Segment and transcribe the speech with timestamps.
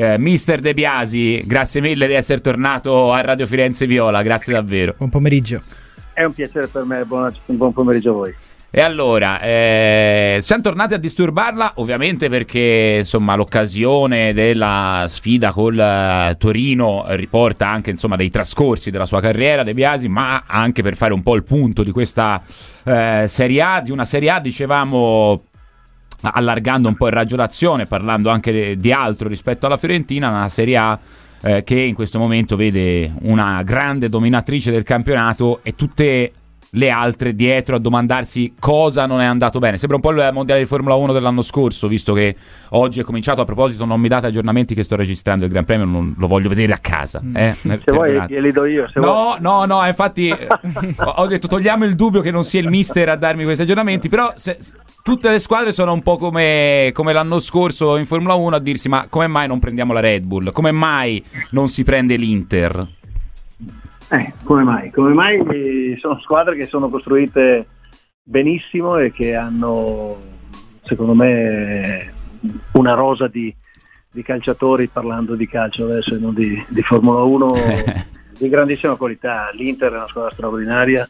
[0.00, 4.94] Eh, Mister De Biasi, grazie mille di essere tornato a Radio Firenze Viola, grazie davvero.
[4.96, 5.60] Buon pomeriggio.
[6.12, 8.34] È un piacere per me, buon, buon pomeriggio a voi.
[8.70, 16.36] E allora, eh, siamo tornati a disturbarla, ovviamente perché insomma, l'occasione della sfida col uh,
[16.36, 21.12] Torino riporta anche insomma, dei trascorsi della sua carriera, De Biasi, ma anche per fare
[21.12, 22.40] un po' il punto di questa
[22.84, 25.42] eh, Serie A, di una Serie A, dicevamo
[26.22, 30.76] allargando un po' il raggio d'azione, parlando anche di altro rispetto alla Fiorentina, una Serie
[30.76, 30.98] A
[31.40, 36.32] eh, che in questo momento vede una grande dominatrice del campionato e tutte
[36.72, 39.78] le altre dietro a domandarsi cosa non è andato bene.
[39.78, 42.36] Sembra un po' il mondiale di Formula 1 dell'anno scorso, visto che
[42.70, 43.40] oggi è cominciato.
[43.40, 46.48] A proposito, non mi date aggiornamenti che sto registrando il Gran Premio, non lo voglio
[46.48, 47.20] vedere a casa.
[47.22, 47.36] Mm.
[47.36, 47.56] Eh?
[47.62, 48.86] Se vuoi, glieli do io.
[48.94, 49.36] no, vuoi.
[49.40, 50.34] no, no, infatti
[50.96, 54.32] ho detto togliamo il dubbio che non sia il mister a darmi questi aggiornamenti, però
[54.36, 54.58] se,
[55.02, 58.88] tutte le squadre sono un po' come, come, l'anno scorso in Formula 1 a dirsi
[58.88, 60.52] ma come mai non prendiamo la Red Bull?
[60.52, 62.96] Come mai non si prende l'Inter?
[64.10, 64.90] Eh, come mai?
[64.90, 67.66] Come mai sono squadre che sono costruite
[68.22, 70.16] benissimo e che hanno,
[70.82, 72.12] secondo me,
[72.72, 73.54] una rosa di,
[74.10, 77.52] di calciatori, parlando di calcio adesso e non di, di Formula 1,
[78.38, 79.50] di grandissima qualità.
[79.52, 81.08] L'Inter è una squadra straordinaria,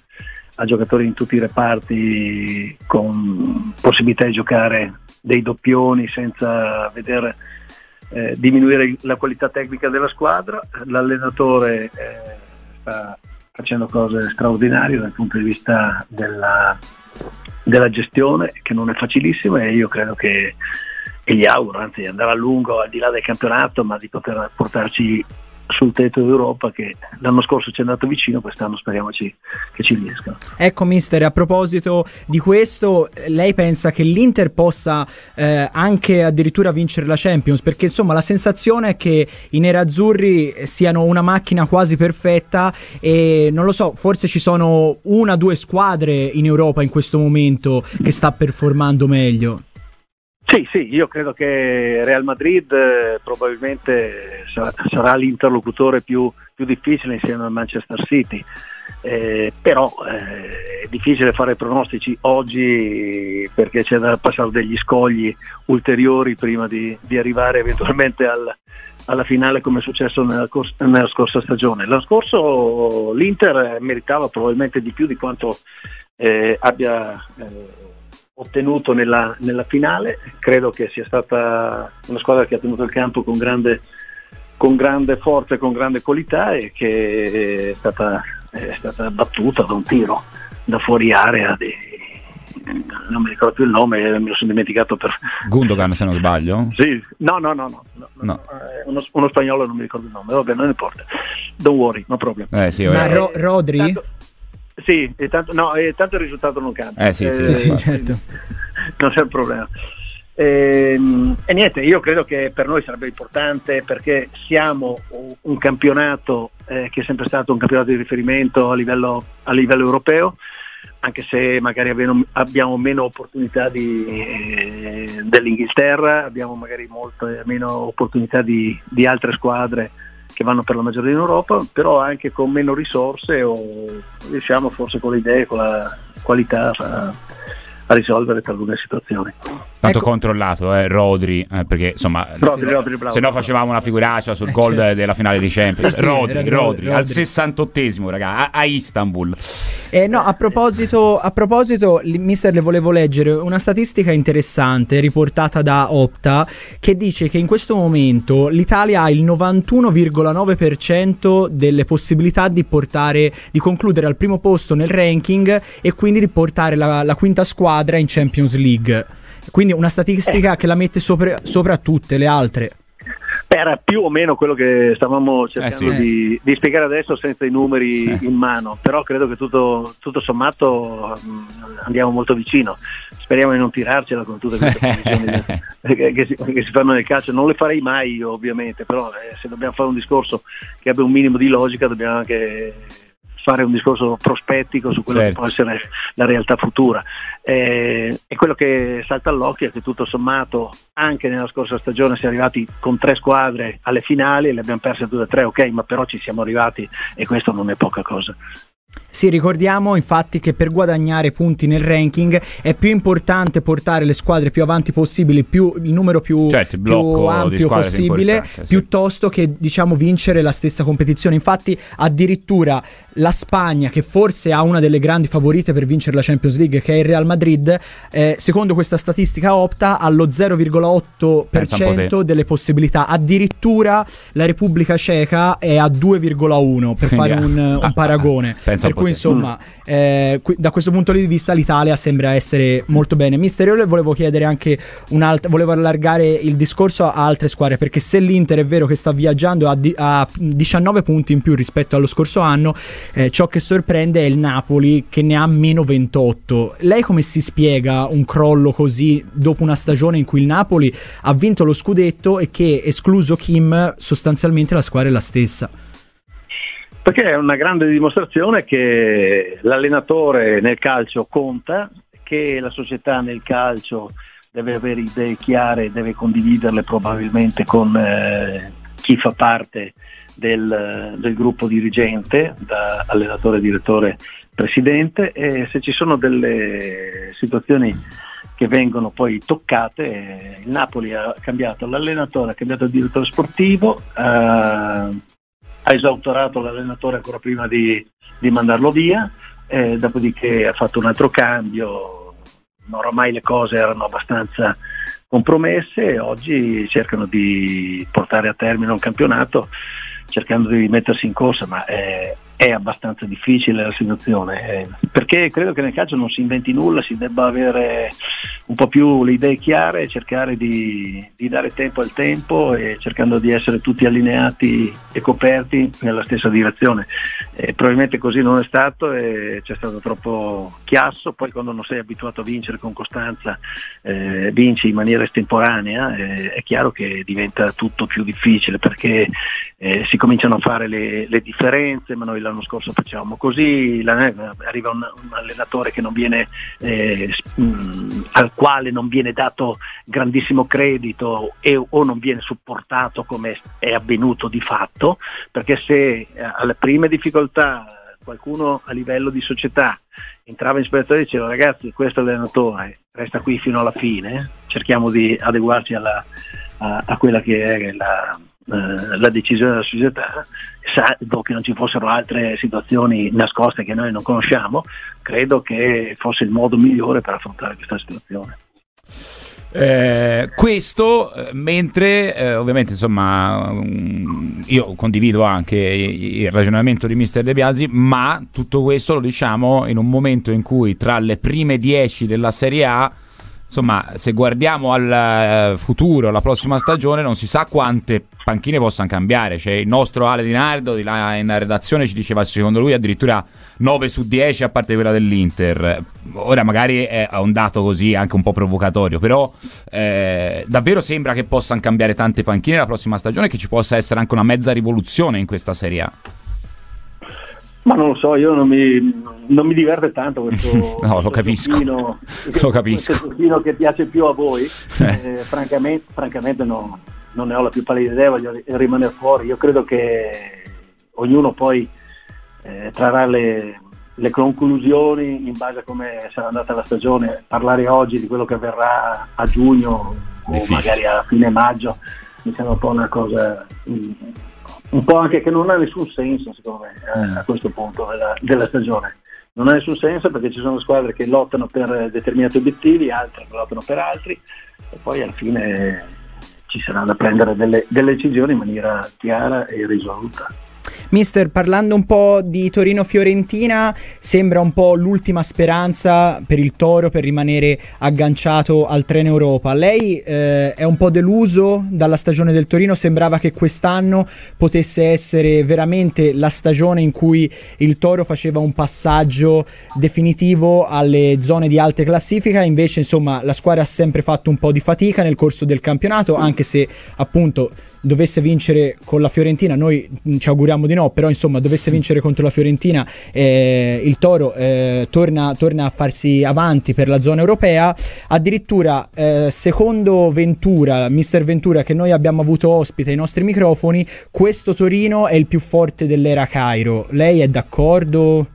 [0.56, 7.36] ha giocatori in tutti i reparti con possibilità di giocare dei doppioni senza vedere
[8.10, 10.60] eh, diminuire la qualità tecnica della squadra.
[10.84, 12.46] L'allenatore eh,
[12.88, 13.18] sta
[13.52, 16.78] facendo cose straordinarie dal punto di vista della,
[17.62, 20.54] della gestione, che non è facilissima e io credo che
[21.24, 24.50] e gli auguro anzi andare a lungo al di là del campionato, ma di poter
[24.56, 25.22] portarci
[25.68, 30.36] sul tetto d'Europa che l'anno scorso ci è andato vicino, quest'anno speriamo che ci riesca.
[30.56, 37.06] Ecco mister, a proposito di questo, lei pensa che l'Inter possa eh, anche addirittura vincere
[37.06, 37.62] la Champions?
[37.62, 43.64] Perché insomma la sensazione è che i nerazzurri siano una macchina quasi perfetta e non
[43.64, 48.10] lo so, forse ci sono una o due squadre in Europa in questo momento che
[48.10, 49.62] sta performando meglio.
[50.50, 57.16] Sì, sì, io credo che Real Madrid eh, probabilmente sarà, sarà l'interlocutore più, più, difficile
[57.16, 58.42] insieme al Manchester City,
[59.02, 65.36] eh, però eh, è difficile fare pronostici oggi perché c'è da passare degli scogli
[65.66, 68.50] ulteriori prima di, di arrivare eventualmente al,
[69.04, 71.84] alla finale come è successo nella, cors- nella, scorsa stagione.
[71.84, 75.58] L'anno scorso l'Inter meritava probabilmente di più di quanto
[76.16, 77.86] eh, abbia eh,
[78.38, 80.18] ottenuto nella, nella, finale.
[80.38, 83.82] Credo che sia stata una squadra che ha tenuto il campo con grande,
[84.56, 89.74] con grande forza e con grande qualità e che è stata, è stata battuta da
[89.74, 90.22] un tiro
[90.64, 91.72] da fuori area di,
[93.10, 95.10] non mi ricordo più il nome, me lo sono dimenticato per...
[95.48, 96.68] Gundogan se non sbaglio?
[96.74, 98.34] Sì, no, no, no, no, no, no.
[98.34, 101.04] Eh, uno, uno, spagnolo non mi ricordo il nome, vabbè, non importa.
[101.56, 102.48] Don't worry, no problem.
[102.50, 103.78] Eh, sì, Ma Ro- Rodri?
[103.78, 104.04] Tanto,
[104.84, 107.08] sì, e tanto, no, e tanto il risultato non cambia.
[107.08, 108.18] Eh, sì, eh, sì, sì, certo.
[108.98, 109.68] non c'è il problema.
[110.34, 114.98] E, ehm, e, niente, io credo che per noi sarebbe importante perché siamo
[115.40, 119.84] un campionato eh, che è sempre stato un campionato di riferimento a livello, a livello
[119.84, 120.36] europeo,
[121.00, 128.42] anche se magari abbiamo, abbiamo meno opportunità di, eh, dell'Inghilterra, abbiamo magari molte meno opportunità
[128.42, 129.90] di, di altre squadre
[130.38, 133.56] che vanno per la maggiore in Europa, però anche con meno risorse o
[134.30, 135.92] riusciamo forse con le idee, con la
[136.22, 137.12] qualità a,
[137.86, 139.32] a risolvere talune situazioni.
[139.80, 140.10] Tanto ecco.
[140.10, 144.34] controllato, eh, Rodri, eh, perché insomma, Rodri, se, Rodri, bravo, se no facevamo una figuraccia
[144.34, 144.94] sul eh, gol certo.
[144.94, 145.94] della finale di Champions.
[145.94, 149.36] Sì, Rodri, sì, Rodri, Rodri, al 68esimo, raga, a, a Istanbul.
[149.90, 155.94] Eh, no, a proposito, a proposito, mister, le volevo leggere una statistica interessante riportata da
[155.94, 156.46] Opta
[156.80, 163.60] che dice che in questo momento l'Italia ha il 91,9% delle possibilità di portare, di
[163.60, 168.06] concludere al primo posto nel ranking e quindi di portare la, la quinta squadra in
[168.08, 169.06] Champions League.
[169.50, 170.56] Quindi una statistica eh.
[170.56, 172.70] che la mette sopra, sopra tutte le altre.
[173.46, 176.02] Era più o meno quello che stavamo cercando eh sì.
[176.02, 178.18] di, di, spiegare adesso senza i numeri eh.
[178.22, 182.76] in mano, però credo che tutto, tutto sommato mh, andiamo molto vicino.
[183.18, 185.44] Speriamo di non tirarcela con tutte queste posizioni
[185.82, 187.32] che, che, si, che, si, fanno nel calcio.
[187.32, 190.42] Non le farei mai io ovviamente, però eh, se dobbiamo fare un discorso
[190.80, 192.74] che abbia un minimo di logica dobbiamo anche
[193.42, 195.34] fare un discorso prospettico su quello certo.
[195.34, 195.80] che può essere
[196.14, 197.02] la realtà futura.
[197.42, 202.24] Eh, e quello che salta all'occhio è che tutto sommato anche nella scorsa stagione si
[202.24, 205.66] è arrivati con tre squadre alle finali e le abbiamo perse tutte e tre, ok,
[205.70, 208.34] ma però ci siamo arrivati e questo non è poca cosa.
[209.18, 214.52] Sì, ricordiamo infatti che per guadagnare punti nel ranking è più importante portare le squadre
[214.52, 218.62] più avanti possibili, più, il numero più, Certo, il più ampio possibile, sì.
[218.68, 221.34] piuttosto che diciamo vincere la stessa competizione.
[221.34, 222.80] Infatti, addirittura
[223.14, 226.92] la Spagna, che forse ha una delle grandi favorite per vincere la Champions League, che
[226.92, 227.76] è il Real Madrid,
[228.12, 233.08] eh, secondo questa statistica opta allo Pensa un po' 0,8% delle possibilità.
[233.08, 238.54] Addirittura la Repubblica Ceca è a 2,1 per Quindi, fare un, ah, un paragone.
[238.62, 242.84] pensa un per cui insomma, eh, qui- da questo punto di vista l'Italia sembra essere
[242.86, 243.36] molto bene.
[243.36, 244.78] Mister, io le volevo chiedere anche
[245.10, 249.12] un'altra, volevo allargare il discorso a altre squadre, perché se l'Inter è vero che sta
[249.12, 252.74] viaggiando a, di- a 19 punti in più rispetto allo scorso anno,
[253.12, 256.76] eh, ciò che sorprende è il Napoli che ne ha meno 28.
[256.80, 261.34] Lei come si spiega un crollo così dopo una stagione in cui il Napoli ha
[261.34, 265.68] vinto lo scudetto e che, escluso Kim, sostanzialmente la squadra è la stessa?
[267.08, 271.90] Perché è una grande dimostrazione che l'allenatore nel calcio conta,
[272.22, 274.10] che la società nel calcio
[274.52, 279.94] deve avere idee chiare, deve condividerle probabilmente con eh, chi fa parte
[280.34, 284.18] del, del gruppo dirigente, da allenatore, direttore,
[284.54, 285.32] presidente.
[285.32, 287.98] E se ci sono delle situazioni
[288.54, 295.36] che vengono poi toccate, il Napoli ha cambiato l'allenatore, ha cambiato il direttore sportivo, eh,
[295.88, 298.04] ha esautorato l'allenatore ancora prima di,
[298.38, 299.30] di mandarlo via,
[299.66, 302.34] eh, dopodiché ha fatto un altro cambio,
[302.90, 304.76] oramai le cose erano abbastanza
[305.26, 309.68] compromesse e oggi cercano di portare a termine un campionato
[310.26, 315.72] cercando di mettersi in corsa, ma è, è abbastanza difficile la situazione, eh, perché credo
[315.72, 318.10] che nel calcio non si inventi nulla, si debba avere
[318.66, 323.38] un po' più le idee chiare, cercare di, di dare tempo al tempo e cercando
[323.38, 327.06] di essere tutti allineati e coperti nella stessa direzione.
[327.54, 332.00] Eh, probabilmente così non è stato e c'è stato troppo chiasso, poi quando non sei
[332.00, 333.56] abituato a vincere con costanza,
[334.02, 339.28] eh, vinci in maniera estemporanea, eh, è chiaro che diventa tutto più difficile perché
[339.76, 344.90] eh, si cominciano a fare le, le differenze, ma noi l'anno scorso facevamo così, arriva
[344.90, 346.48] un, un allenatore viene,
[346.80, 353.58] eh, mh, al quale non viene dato grandissimo credito e, o non viene supportato come
[353.78, 355.18] è avvenuto di fatto,
[355.50, 357.86] perché se eh, alle prime difficoltà
[358.24, 359.98] qualcuno a livello di società
[360.44, 365.10] entrava in spettacolo e diceva ragazzi questo è l'allenatore, resta qui fino alla fine, cerchiamo
[365.10, 366.24] di adeguarci alla,
[366.78, 368.38] a, a quella che è la,
[368.70, 370.46] eh, la decisione della società,
[370.94, 374.84] salvo che non ci fossero altre situazioni nascoste che noi non conosciamo,
[375.22, 378.58] credo che fosse il modo migliore per affrontare questa situazione.
[379.70, 387.44] Eh, questo eh, mentre eh, ovviamente insomma mm, io condivido anche il ragionamento di Mister
[387.44, 391.76] De Biasi ma tutto questo lo diciamo in un momento in cui tra le prime
[391.76, 393.12] 10 della Serie A
[393.68, 395.12] insomma se guardiamo al
[395.74, 399.56] eh, futuro alla prossima stagione non si sa quante panchine possano cambiare.
[399.56, 403.44] C'è il nostro Ale Di Nardo di là in redazione ci diceva secondo lui addirittura
[403.78, 406.02] 9 su 10 a parte quella dell'Inter.
[406.32, 409.52] Ora magari è un dato così anche un po' provocatorio però
[409.90, 413.96] eh, davvero sembra che possano cambiare tante panchine la prossima stagione e che ci possa
[413.96, 416.12] essere anche una mezza rivoluzione in questa Serie A
[417.88, 421.30] Ma non lo so, io non mi, non mi diverte tanto questo, No, lo questo
[421.30, 421.70] capisco.
[421.72, 422.18] giochino-
[422.62, 423.12] Lo capisco.
[423.12, 424.68] giochino che piace più a voi.
[425.00, 426.98] Eh, francamente francamente no-
[427.32, 429.46] non ne ho la più pallida idea, voglio ri- rimanere fuori.
[429.46, 430.30] Io credo che
[431.14, 431.88] ognuno poi
[432.62, 433.80] eh, trarrà le,
[434.14, 437.44] le conclusioni in base a come sarà andata la stagione.
[437.46, 440.14] Parlare oggi di quello che avverrà a giugno
[440.44, 440.74] o Difficile.
[440.76, 441.96] magari a fine maggio
[442.42, 444.10] mi sembra un po' una cosa mm,
[444.90, 448.34] un po' anche che non ha nessun senso secondo me eh, a questo punto della,
[448.40, 449.16] della stagione.
[449.54, 453.56] Non ha nessun senso perché ci sono squadre che lottano per determinati obiettivi, altre che
[453.56, 454.40] lottano per altri
[454.90, 456.06] e poi alla fine
[456.66, 460.46] ci sarà da prendere delle, delle decisioni in maniera chiara e risoluta.
[461.10, 467.22] Mister, parlando un po' di Torino-Fiorentina, sembra un po' l'ultima speranza per il Toro per
[467.22, 469.72] rimanere agganciato al treno Europa.
[469.74, 472.94] Lei eh, è un po' deluso dalla stagione del Torino?
[472.94, 474.26] Sembrava che quest'anno
[474.56, 481.68] potesse essere veramente la stagione in cui il Toro faceva un passaggio definitivo alle zone
[481.68, 485.36] di alta classifica, invece insomma la squadra ha sempre fatto un po' di fatica nel
[485.36, 486.86] corso del campionato, anche se
[487.16, 491.90] appunto dovesse vincere con la Fiorentina, noi mh, ci auguriamo di no, però insomma dovesse
[491.90, 497.20] vincere contro la Fiorentina, eh, il Toro eh, torna, torna a farsi avanti per la
[497.20, 497.94] zona europea.
[498.28, 504.74] Addirittura, eh, secondo Ventura, mister Ventura, che noi abbiamo avuto ospite ai nostri microfoni, questo
[504.74, 507.06] Torino è il più forte dell'era Cairo.
[507.10, 508.48] Lei è d'accordo?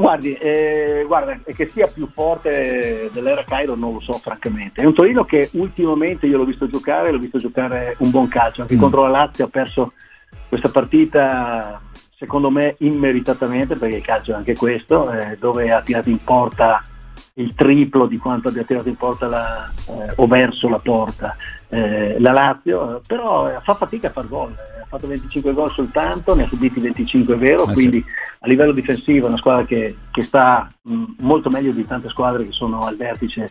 [0.00, 4.80] Guardi, eh, guarda, che sia più forte dell'era Cairo non lo so francamente.
[4.80, 8.62] È un Torino che ultimamente io l'ho visto giocare, l'ho visto giocare un buon calcio,
[8.62, 8.80] anche mm.
[8.80, 9.92] contro la Lazio ha perso
[10.48, 11.78] questa partita
[12.16, 16.82] secondo me immeritatamente, perché il calcio è anche questo, eh, dove ha tirato in porta
[17.34, 21.36] il triplo di quanto abbia tirato in porta la, eh, o verso la porta
[21.70, 25.70] eh, la Lazio, però eh, fa fatica a far gol, eh, ha fatto 25 gol
[25.70, 28.10] soltanto, ne ha subiti 25 è vero, ah, quindi sì.
[28.40, 32.44] a livello difensivo è una squadra che, che sta mh, molto meglio di tante squadre
[32.44, 33.48] che sono al vertice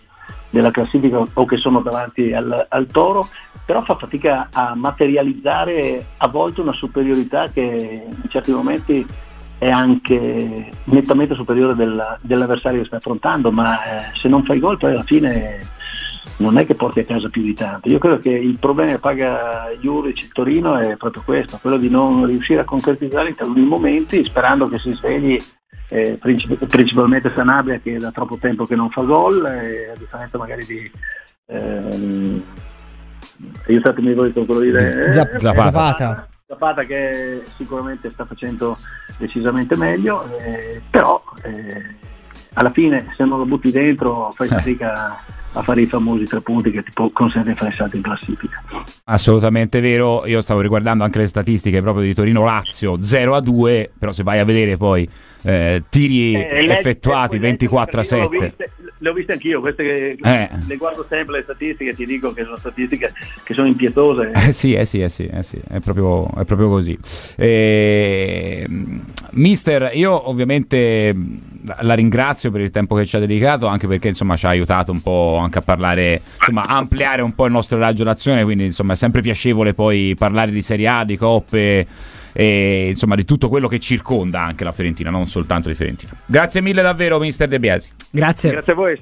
[0.49, 3.27] della classifica o che sono davanti al, al Toro,
[3.65, 9.05] però fa fatica a materializzare a volte una superiorità che in certi momenti
[9.59, 14.77] è anche nettamente superiore del, dell'avversario che sta affrontando, ma eh, se non fai gol
[14.77, 15.59] poi alla fine
[16.37, 17.89] non è che porti a casa più di tanto.
[17.89, 21.89] Io credo che il problema che paga Juric il Torino è proprio questo, quello di
[21.89, 25.37] non riuscire a concretizzare in taluni momenti sperando che si svegli
[25.89, 30.37] eh, princip- principalmente Sanabria che da troppo tempo che non fa gol, eh, a differenza
[30.37, 30.91] magari di...
[31.47, 32.43] Ehm,
[33.67, 34.69] aiutatemi voi con quello di...
[34.69, 35.39] Eh, Zapata.
[35.39, 36.29] Zapata
[36.87, 38.77] che sicuramente sta facendo
[39.17, 41.95] decisamente meglio, eh, però eh,
[42.53, 44.51] alla fine se non lo butti dentro fai eh.
[44.51, 48.63] fatica a fare i famosi tre punti che ti consentono di fare salto in classifica.
[49.05, 54.11] Assolutamente vero, io stavo riguardando anche le statistiche proprio di Torino-Lazio 0 a 2, però
[54.11, 55.07] se vai a vedere poi
[55.41, 58.53] eh, tiri eh, effettuati 24 a 7
[58.99, 60.49] le ho viste anch'io, queste che eh.
[60.67, 63.13] le guardo sempre le statistiche, ti dico che sono statistiche
[63.43, 64.31] che sono impietose.
[64.33, 66.97] Eh sì, eh sì, eh sì, eh sì è, proprio, è, proprio, così.
[67.35, 68.65] Eh,
[69.31, 71.15] mister, io ovviamente
[71.81, 74.91] la ringrazio per il tempo che ci ha dedicato, anche perché insomma ci ha aiutato
[74.91, 78.65] un po' anche a parlare, insomma, a ampliare un po' il nostro raggio d'azione, quindi
[78.65, 81.87] insomma è sempre piacevole poi parlare di Serie A, di coppe
[82.33, 86.11] e insomma di tutto quello che circonda anche la Fiorentina, non soltanto di Fiorentina.
[86.25, 87.89] Grazie mille davvero, mister De Biasi.
[88.09, 88.51] Grazie.
[88.51, 89.01] Grazie a voi.